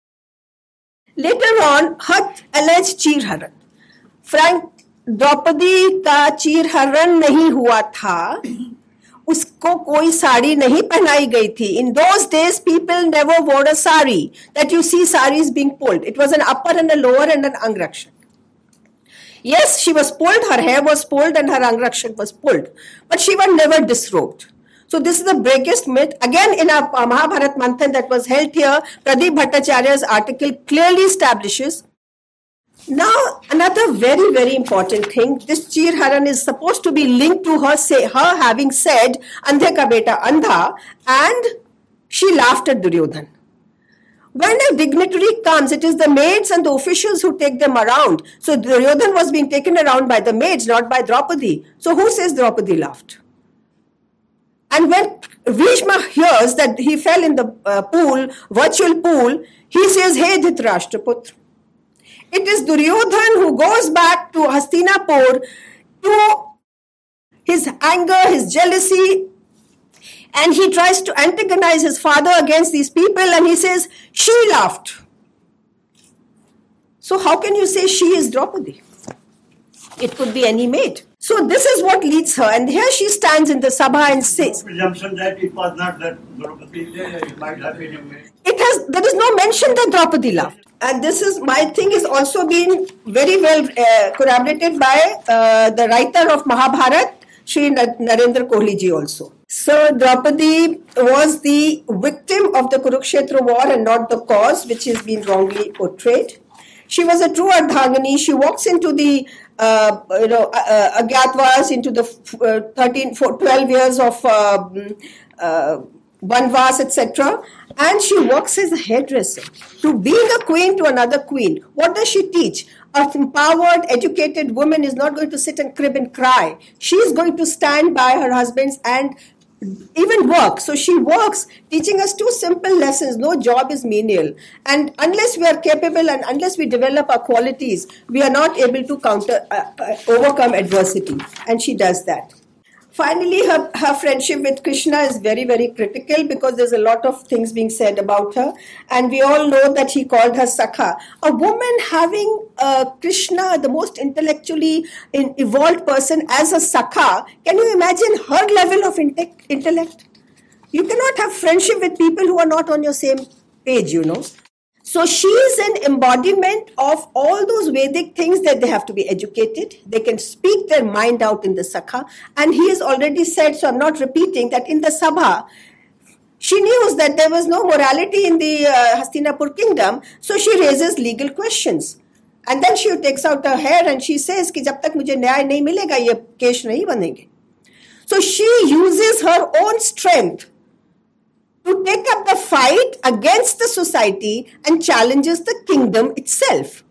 Later 1.16 1.54
on, 1.62 1.96
her 2.00 2.34
alleged 2.54 2.98
Chirharan. 2.98 3.52
Frank 4.22 4.68
Draupadi 5.08 5.88
का 6.02 6.28
चीर 6.30 6.66
हरण 6.74 7.18
नहीं 7.18 7.50
हुआ 7.50 7.80
था 7.82 8.42
उसको 9.27 9.75
कोई 9.85 10.11
साड़ी 10.11 10.55
नहीं 10.55 10.81
पहनाई 10.91 11.25
गई 11.27 11.47
थी 11.59 11.65
in 11.79 11.91
those 11.93 12.27
days 12.31 12.59
people 12.65 13.05
never 13.15 13.41
wore 13.53 13.67
a 13.67 13.73
sari 13.85 14.21
that 14.57 14.73
you 14.73 14.81
see 14.91 15.05
saris 15.05 15.49
being 15.53 15.71
pulled 15.79 16.03
it 16.11 16.19
was 16.19 16.33
an 16.33 16.41
upper 16.53 16.77
and 16.77 16.91
a 16.91 16.95
lower 16.95 17.29
and 17.29 17.45
an 17.45 17.51
angrakshak 17.51 18.11
Yes, 19.47 19.79
she 19.79 19.93
was 19.93 20.11
pulled, 20.11 20.43
her 20.51 20.61
hair 20.61 20.79
was 20.83 21.05
pulled, 21.05 21.37
and 21.37 21.49
her 21.49 21.59
angrakshak 21.65 22.17
was 22.17 22.31
pulled, 22.31 22.65
but 23.07 23.21
she 23.21 23.35
was 23.35 23.53
never 23.55 23.77
disrobed. 23.85 24.47
So 24.91 24.99
this 24.99 25.19
is 25.19 25.25
the 25.25 25.35
biggest 25.35 25.87
myth. 25.87 26.13
Again, 26.21 26.53
in 26.59 26.69
our 26.69 26.89
Mahabharat 27.07 27.55
Manthan 27.55 27.93
that 27.93 28.09
was 28.09 28.27
held 28.27 28.53
here, 28.53 28.81
Pradeep 29.05 29.37
Bhattacharya's 29.37 30.03
article 30.03 30.53
clearly 30.65 31.03
establishes 31.03 31.83
now, 32.89 33.41
another 33.49 33.91
very, 33.91 34.31
very 34.31 34.55
important 34.55 35.07
thing, 35.07 35.39
this 35.45 35.65
Chirharan 35.65 36.25
is 36.25 36.41
supposed 36.41 36.83
to 36.83 36.91
be 36.91 37.05
linked 37.07 37.43
to 37.45 37.59
her 37.59 37.75
say 37.75 38.05
her 38.05 38.37
having 38.41 38.71
said 38.71 39.17
Andhe 39.43 39.75
ka 39.75 39.87
beta 39.87 40.17
andha 40.23 40.73
and 41.05 41.45
she 42.07 42.33
laughed 42.33 42.69
at 42.69 42.81
Duryodhan. 42.81 43.27
When 44.31 44.55
a 44.71 44.75
dignitary 44.75 45.41
comes, 45.43 45.71
it 45.71 45.83
is 45.83 45.97
the 45.97 46.07
maids 46.07 46.51
and 46.51 46.65
the 46.65 46.71
officials 46.71 47.21
who 47.21 47.37
take 47.37 47.59
them 47.59 47.75
around. 47.75 48.21
So 48.39 48.55
Duryodhan 48.55 49.13
was 49.13 49.31
being 49.31 49.49
taken 49.49 49.77
around 49.77 50.07
by 50.07 50.19
the 50.19 50.31
maids, 50.31 50.67
not 50.67 50.89
by 50.89 51.01
Draupadi. 51.01 51.65
So 51.79 51.95
who 51.95 52.09
says 52.11 52.35
Draupadi 52.35 52.77
laughed? 52.77 53.19
And 54.71 54.89
when 54.91 55.19
Bhishma 55.45 56.03
hears 56.09 56.55
that 56.55 56.77
he 56.77 56.97
fell 56.97 57.23
in 57.23 57.35
the 57.35 57.55
uh, 57.65 57.81
pool, 57.81 58.27
virtual 58.51 59.01
pool, 59.01 59.43
he 59.69 59.89
says, 59.89 60.15
Hey 60.15 60.37
Dhritarashtraputra, 60.39 61.33
it 62.31 62.47
is 62.47 62.61
Duryodhan 62.63 63.41
who 63.41 63.57
goes 63.57 63.89
back 63.89 64.31
to 64.33 64.39
Hastinapur 64.39 65.41
to 66.03 66.43
his 67.43 67.69
anger, 67.81 68.21
his 68.27 68.53
jealousy, 68.53 69.27
and 70.33 70.53
he 70.53 70.69
tries 70.71 71.01
to 71.01 71.19
antagonize 71.19 71.81
his 71.81 71.99
father 71.99 72.31
against 72.39 72.71
these 72.71 72.89
people 72.89 73.23
and 73.23 73.47
he 73.47 73.55
says, 73.55 73.87
She 74.11 74.33
laughed. 74.51 75.01
So, 76.99 77.17
how 77.17 77.37
can 77.37 77.55
you 77.55 77.65
say 77.65 77.87
she 77.87 78.17
is 78.17 78.29
Draupadi? 78.29 78.81
It 80.01 80.15
could 80.15 80.33
be 80.33 80.45
any 80.45 80.67
maid. 80.67 81.01
So, 81.19 81.47
this 81.47 81.65
is 81.65 81.81
what 81.81 82.03
leads 82.03 82.35
her, 82.35 82.43
and 82.43 82.69
here 82.69 82.91
she 82.91 83.09
stands 83.09 83.49
in 83.49 83.61
the 83.61 83.69
Sabha 83.69 84.11
and 84.11 84.23
says, 84.25 84.63
Presumption 84.63 85.15
that 85.15 85.41
it 85.41 85.53
was 85.53 85.77
not 85.77 85.99
that 85.99 86.17
it 86.37 87.37
might 87.37 87.59
have 87.59 87.77
been 87.79 87.95
a 87.95 88.01
maid. 88.01 88.29
Has, 88.67 88.87
there 88.87 89.05
is 89.05 89.13
no 89.13 89.35
mention 89.35 89.75
that 89.75 89.89
Draupadi 89.91 90.31
laughed 90.31 90.67
and 90.81 91.03
this 91.03 91.21
is 91.21 91.39
my 91.39 91.65
thing 91.77 91.91
is 91.91 92.05
also 92.05 92.47
been 92.47 92.87
very 93.05 93.41
well 93.41 93.65
uh, 93.65 94.11
corroborated 94.17 94.79
by 94.79 95.15
uh, 95.27 95.69
the 95.71 95.87
writer 95.87 96.31
of 96.31 96.45
Mahabharat, 96.45 97.23
Sri 97.45 97.69
Narendra 97.71 98.47
Kohli 98.47 98.77
ji 98.77 98.91
also. 98.91 99.33
So 99.47 99.91
Draupadi 99.97 100.81
was 100.97 101.41
the 101.41 101.83
victim 101.89 102.53
of 102.53 102.69
the 102.69 102.77
Kurukshetra 102.77 103.41
war 103.41 103.65
and 103.71 103.85
not 103.85 104.09
the 104.09 104.19
cause, 104.21 104.65
which 104.67 104.85
has 104.85 105.01
been 105.01 105.21
wrongly 105.23 105.71
portrayed. 105.71 106.37
She 106.87 107.03
was 107.03 107.21
a 107.21 107.33
true 107.33 107.49
Ardhangani. 107.49 108.17
She 108.17 108.33
walks 108.33 108.65
into 108.65 108.93
the 108.93 109.27
uh, 109.59 110.01
you 110.19 110.27
know, 110.27 110.51
uh, 110.53 111.01
Agyatwas 111.01 111.71
into 111.71 111.91
the 111.91 112.03
uh, 112.45 112.71
13, 112.75 113.15
12 113.15 113.69
years 113.69 113.99
of 113.99 114.23
um, 114.25 114.95
uh, 115.39 115.79
Banvas, 116.21 116.79
etc. 116.79 117.41
And 117.77 118.01
she 118.01 118.19
works 118.19 118.57
as 118.57 118.71
a 118.71 118.77
hairdresser. 118.77 119.43
To 119.81 119.97
being 119.97 120.29
a 120.39 120.43
queen 120.45 120.77
to 120.77 120.85
another 120.85 121.19
queen, 121.19 121.63
what 121.75 121.95
does 121.95 122.09
she 122.09 122.29
teach? 122.29 122.65
A 122.95 123.11
empowered, 123.13 123.85
educated 123.89 124.55
woman 124.55 124.83
is 124.83 124.95
not 124.95 125.15
going 125.15 125.29
to 125.29 125.37
sit 125.37 125.59
and 125.59 125.75
crib 125.75 125.95
and 125.95 126.13
cry. 126.13 126.57
She 126.79 126.95
is 126.95 127.13
going 127.13 127.37
to 127.37 127.45
stand 127.45 127.93
by 127.93 128.13
her 128.13 128.33
husbands 128.33 128.79
and 128.83 129.15
even 129.61 130.29
work. 130.29 130.59
So 130.59 130.75
she 130.75 130.97
works, 130.97 131.47
teaching 131.69 131.99
us 131.99 132.13
two 132.13 132.29
simple 132.31 132.75
lessons. 132.77 133.17
No 133.17 133.39
job 133.39 133.71
is 133.71 133.83
menial. 133.83 134.33
And 134.65 134.93
unless 134.99 135.37
we 135.37 135.45
are 135.45 135.57
capable 135.57 136.09
and 136.09 136.23
unless 136.27 136.57
we 136.57 136.65
develop 136.67 137.09
our 137.09 137.19
qualities, 137.19 137.87
we 138.07 138.21
are 138.21 138.29
not 138.29 138.57
able 138.57 138.83
to 138.83 138.99
counter, 138.99 139.45
uh, 139.49 139.71
uh, 139.79 139.95
overcome 140.07 140.53
adversity. 140.53 141.17
And 141.47 141.61
she 141.61 141.75
does 141.75 142.05
that. 142.05 142.33
Finally, 142.97 143.45
her, 143.45 143.69
her 143.75 143.93
friendship 143.93 144.41
with 144.41 144.63
Krishna 144.63 144.97
is 145.01 145.17
very, 145.19 145.43
very 145.43 145.67
critical 145.67 146.27
because 146.27 146.55
there's 146.55 146.71
a 146.71 146.79
lot 146.79 147.05
of 147.05 147.21
things 147.27 147.53
being 147.53 147.69
said 147.69 147.99
about 147.99 148.33
her. 148.33 148.51
And 148.89 149.11
we 149.11 149.21
all 149.21 149.47
know 149.47 149.71
that 149.71 149.91
he 149.91 150.03
called 150.03 150.35
her 150.35 150.47
Sakha. 150.47 150.97
A 151.21 151.31
woman 151.31 151.75
having 151.91 152.47
uh, 152.57 152.85
Krishna, 152.99 153.59
the 153.59 153.69
most 153.69 153.99
intellectually 153.99 154.87
in, 155.13 155.35
evolved 155.37 155.85
person, 155.85 156.23
as 156.27 156.51
a 156.53 156.57
Sakha, 156.57 157.27
can 157.45 157.55
you 157.59 157.71
imagine 157.71 158.17
her 158.29 158.47
level 158.55 158.83
of 158.85 158.97
intellect? 158.97 160.07
You 160.71 160.83
cannot 160.83 161.17
have 161.19 161.33
friendship 161.33 161.79
with 161.79 161.99
people 161.99 162.25
who 162.25 162.39
are 162.39 162.47
not 162.47 162.67
on 162.67 162.81
your 162.81 162.93
same 162.93 163.19
page, 163.63 163.91
you 163.91 164.05
know. 164.05 164.23
So 164.87 165.05
she 165.05 165.27
is 165.27 165.59
an 165.59 165.83
embodiment 165.83 166.69
of 166.77 167.09
all 167.13 167.45
those 167.45 167.67
Vedic 167.67 168.15
things 168.15 168.41
that 168.43 168.61
they 168.61 168.69
have 168.69 168.85
to 168.85 168.93
be 168.93 169.07
educated. 169.09 169.75
They 169.85 169.99
can 169.99 170.17
speak 170.17 170.69
their 170.69 170.85
mind 170.85 171.21
out 171.21 171.43
in 171.43 171.55
the 171.55 171.63
Sabha. 171.63 172.05
And 172.37 172.53
he 172.53 172.69
has 172.69 172.81
already 172.81 173.25
said, 173.25 173.57
so 173.57 173.67
I'm 173.67 173.77
not 173.77 173.99
repeating, 173.99 174.49
that 174.51 174.69
in 174.69 174.79
the 174.79 174.87
Sabha, 174.87 175.45
she 176.39 176.61
knew 176.61 176.95
that 176.95 177.17
there 177.17 177.29
was 177.29 177.47
no 177.47 177.65
morality 177.65 178.25
in 178.25 178.37
the 178.37 178.65
uh, 178.67 178.95
Hastinapur 178.95 179.57
kingdom. 179.57 180.01
So 180.21 180.37
she 180.37 180.57
raises 180.57 180.97
legal 180.97 181.31
questions. 181.31 181.99
And 182.47 182.63
then 182.63 182.77
she 182.77 182.95
takes 182.95 183.25
out 183.25 183.45
her 183.45 183.57
hair 183.57 183.81
and 183.85 184.01
she 184.01 184.17
says, 184.17 184.51
कि 184.51 184.61
जब 184.61 184.81
तक 184.85 184.95
मुझे 184.95 185.15
न्याय 185.15 185.43
नहीं 185.43 185.61
मिलेगा 185.63 185.95
ये 185.95 186.13
case 186.39 186.63
नहीं 186.65 186.85
बनेंगे 186.85 187.27
so 188.09 188.21
she 188.21 188.47
uses 188.71 189.21
her 189.25 189.41
to 191.67 191.83
take 191.83 192.05
up 192.11 192.25
the 192.25 192.35
fight 192.35 192.95
against 193.03 193.59
the 193.59 193.67
society 193.67 194.47
and 194.65 194.81
challenges 194.81 195.41
the 195.41 195.55
kingdom 195.67 196.13
itself. 196.15 196.83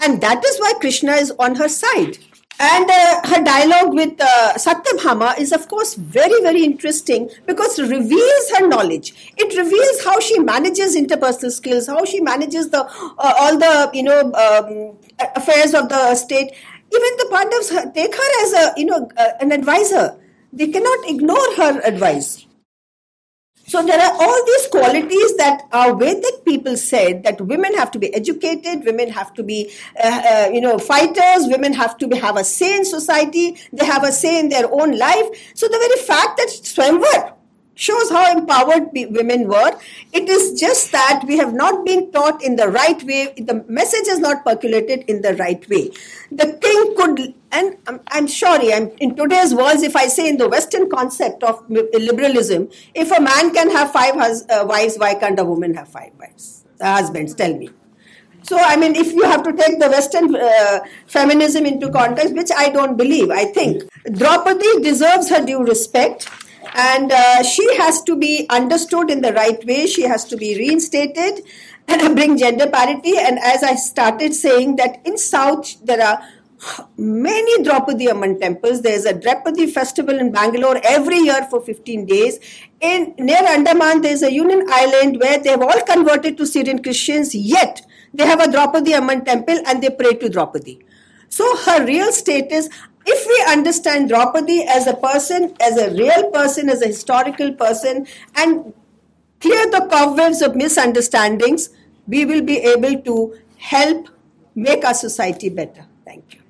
And 0.00 0.20
that 0.22 0.44
is 0.44 0.58
why 0.58 0.72
Krishna 0.80 1.12
is 1.12 1.30
on 1.38 1.56
her 1.56 1.68
side. 1.68 2.18
And 2.58 2.88
uh, 2.88 3.20
her 3.24 3.42
dialogue 3.42 3.94
with 3.94 4.14
uh, 4.20 4.54
Satyabhama 4.54 5.38
is, 5.38 5.52
of 5.52 5.68
course, 5.68 5.94
very, 5.94 6.40
very 6.40 6.62
interesting 6.62 7.28
because 7.46 7.78
it 7.78 7.90
reveals 7.90 8.50
her 8.56 8.68
knowledge. 8.68 9.34
It 9.36 9.56
reveals 9.56 10.04
how 10.04 10.20
she 10.20 10.38
manages 10.38 10.96
interpersonal 10.96 11.50
skills, 11.50 11.88
how 11.88 12.04
she 12.04 12.20
manages 12.20 12.70
the 12.70 12.84
uh, 12.84 13.34
all 13.40 13.58
the 13.58 13.90
you 13.92 14.04
know 14.04 14.20
um, 14.20 14.96
affairs 15.34 15.74
of 15.74 15.88
the 15.88 16.14
state. 16.14 16.52
Even 16.94 17.16
the 17.18 17.28
Pandavas 17.32 17.92
take 17.92 18.14
her 18.14 18.42
as 18.44 18.52
a 18.52 18.72
you 18.76 18.86
know 18.86 19.10
uh, 19.16 19.30
an 19.40 19.50
advisor. 19.50 20.16
They 20.52 20.68
cannot 20.68 21.08
ignore 21.08 21.54
her 21.56 21.80
advice. 21.80 22.43
So 23.74 23.82
there 23.82 23.98
are 23.98 24.12
all 24.12 24.46
these 24.46 24.68
qualities 24.68 25.36
that 25.36 25.66
our 25.72 25.96
Vedic 25.96 26.44
people 26.44 26.76
said 26.76 27.24
that 27.24 27.40
women 27.40 27.74
have 27.74 27.90
to 27.90 27.98
be 27.98 28.14
educated, 28.14 28.84
women 28.84 29.10
have 29.10 29.34
to 29.34 29.42
be, 29.42 29.72
uh, 30.00 30.22
uh, 30.30 30.50
you 30.52 30.60
know, 30.60 30.78
fighters, 30.78 31.48
women 31.48 31.72
have 31.72 31.98
to 31.98 32.06
be, 32.06 32.16
have 32.16 32.36
a 32.36 32.44
say 32.44 32.76
in 32.76 32.84
society, 32.84 33.56
they 33.72 33.84
have 33.84 34.04
a 34.04 34.12
say 34.12 34.38
in 34.38 34.48
their 34.48 34.72
own 34.72 34.96
life. 34.96 35.26
So 35.54 35.66
the 35.66 35.76
very 35.76 36.06
fact 36.06 36.36
that 36.36 36.50
Swayamvar 36.50 37.34
shows 37.74 38.10
how 38.10 38.36
empowered 38.36 38.90
women 38.92 39.48
were. 39.48 39.78
It 40.12 40.28
is 40.28 40.58
just 40.58 40.92
that 40.92 41.24
we 41.26 41.36
have 41.38 41.52
not 41.52 41.84
been 41.84 42.10
taught 42.12 42.42
in 42.42 42.56
the 42.56 42.68
right 42.68 43.02
way. 43.02 43.34
The 43.36 43.64
message 43.68 44.06
is 44.08 44.18
not 44.18 44.44
percolated 44.44 45.04
in 45.08 45.22
the 45.22 45.34
right 45.34 45.68
way. 45.68 45.90
The 46.30 46.58
king 46.60 46.96
could, 46.96 47.34
and 47.52 47.76
I'm, 47.86 48.00
I'm 48.08 48.28
sorry, 48.28 48.72
I'm, 48.72 48.90
in 48.98 49.16
today's 49.16 49.54
world, 49.54 49.82
if 49.82 49.96
I 49.96 50.06
say 50.06 50.28
in 50.28 50.36
the 50.36 50.48
Western 50.48 50.88
concept 50.88 51.42
of 51.42 51.68
liberalism, 51.68 52.68
if 52.94 53.10
a 53.10 53.20
man 53.20 53.52
can 53.52 53.70
have 53.70 53.92
five 53.92 54.14
hus- 54.14 54.44
uh, 54.48 54.64
wives, 54.66 54.96
why 54.96 55.14
can't 55.14 55.38
a 55.38 55.44
woman 55.44 55.74
have 55.74 55.88
five 55.88 56.12
wives? 56.18 56.64
Uh, 56.80 56.96
husbands, 56.96 57.34
tell 57.34 57.56
me. 57.56 57.70
So, 58.42 58.58
I 58.58 58.76
mean, 58.76 58.94
if 58.94 59.12
you 59.12 59.22
have 59.22 59.42
to 59.44 59.52
take 59.54 59.80
the 59.80 59.88
Western 59.88 60.36
uh, 60.36 60.80
feminism 61.06 61.64
into 61.64 61.90
context, 61.90 62.34
which 62.34 62.50
I 62.54 62.68
don't 62.68 62.94
believe, 62.94 63.30
I 63.30 63.46
think 63.46 63.84
Draupadi 64.12 64.82
deserves 64.82 65.30
her 65.30 65.44
due 65.44 65.64
respect 65.64 66.28
and 66.74 67.12
uh, 67.12 67.42
she 67.42 67.76
has 67.76 68.02
to 68.02 68.16
be 68.16 68.46
understood 68.50 69.10
in 69.10 69.20
the 69.20 69.32
right 69.32 69.64
way. 69.64 69.86
She 69.86 70.02
has 70.02 70.24
to 70.26 70.36
be 70.36 70.56
reinstated 70.56 71.44
and 71.88 72.14
bring 72.16 72.38
gender 72.38 72.68
parity. 72.68 73.18
And 73.18 73.38
as 73.38 73.62
I 73.62 73.74
started 73.74 74.34
saying, 74.34 74.76
that 74.76 75.00
in 75.04 75.18
South 75.18 75.84
there 75.84 76.02
are 76.02 76.20
many 76.96 77.62
Draupadi 77.62 78.08
Amman 78.08 78.40
temples. 78.40 78.82
There's 78.82 79.04
a 79.04 79.18
Draupadi 79.18 79.66
festival 79.66 80.18
in 80.18 80.32
Bangalore 80.32 80.80
every 80.84 81.18
year 81.18 81.46
for 81.50 81.60
15 81.60 82.06
days. 82.06 82.38
In 82.80 83.14
near 83.18 83.44
Andaman, 83.46 84.02
there's 84.02 84.22
a 84.22 84.32
Union 84.32 84.66
Island 84.68 85.20
where 85.20 85.38
they've 85.38 85.60
all 85.60 85.80
converted 85.82 86.36
to 86.38 86.46
Syrian 86.46 86.82
Christians, 86.82 87.34
yet 87.34 87.84
they 88.12 88.26
have 88.26 88.40
a 88.40 88.50
Draupadi 88.50 88.94
Amman 88.94 89.24
temple 89.24 89.58
and 89.66 89.82
they 89.82 89.90
pray 89.90 90.14
to 90.14 90.28
Draupadi. 90.28 90.84
So 91.28 91.56
her 91.56 91.84
real 91.84 92.12
status, 92.12 92.68
if 93.06 93.26
we 93.26 93.52
understand 93.52 94.08
Draupadi 94.08 94.62
as 94.62 94.86
a 94.86 94.94
person, 94.94 95.54
as 95.60 95.76
a 95.76 95.90
real 95.90 96.30
person, 96.30 96.68
as 96.68 96.82
a 96.82 96.86
historical 96.86 97.52
person, 97.52 98.06
and 98.36 98.72
clear 99.40 99.70
the 99.70 99.86
cobwebs 99.90 100.42
of 100.42 100.56
misunderstandings, 100.56 101.70
we 102.06 102.24
will 102.24 102.42
be 102.42 102.58
able 102.58 103.00
to 103.02 103.36
help 103.58 104.08
make 104.54 104.84
our 104.84 104.94
society 104.94 105.48
better. 105.48 105.86
Thank 106.04 106.34
you. 106.34 106.43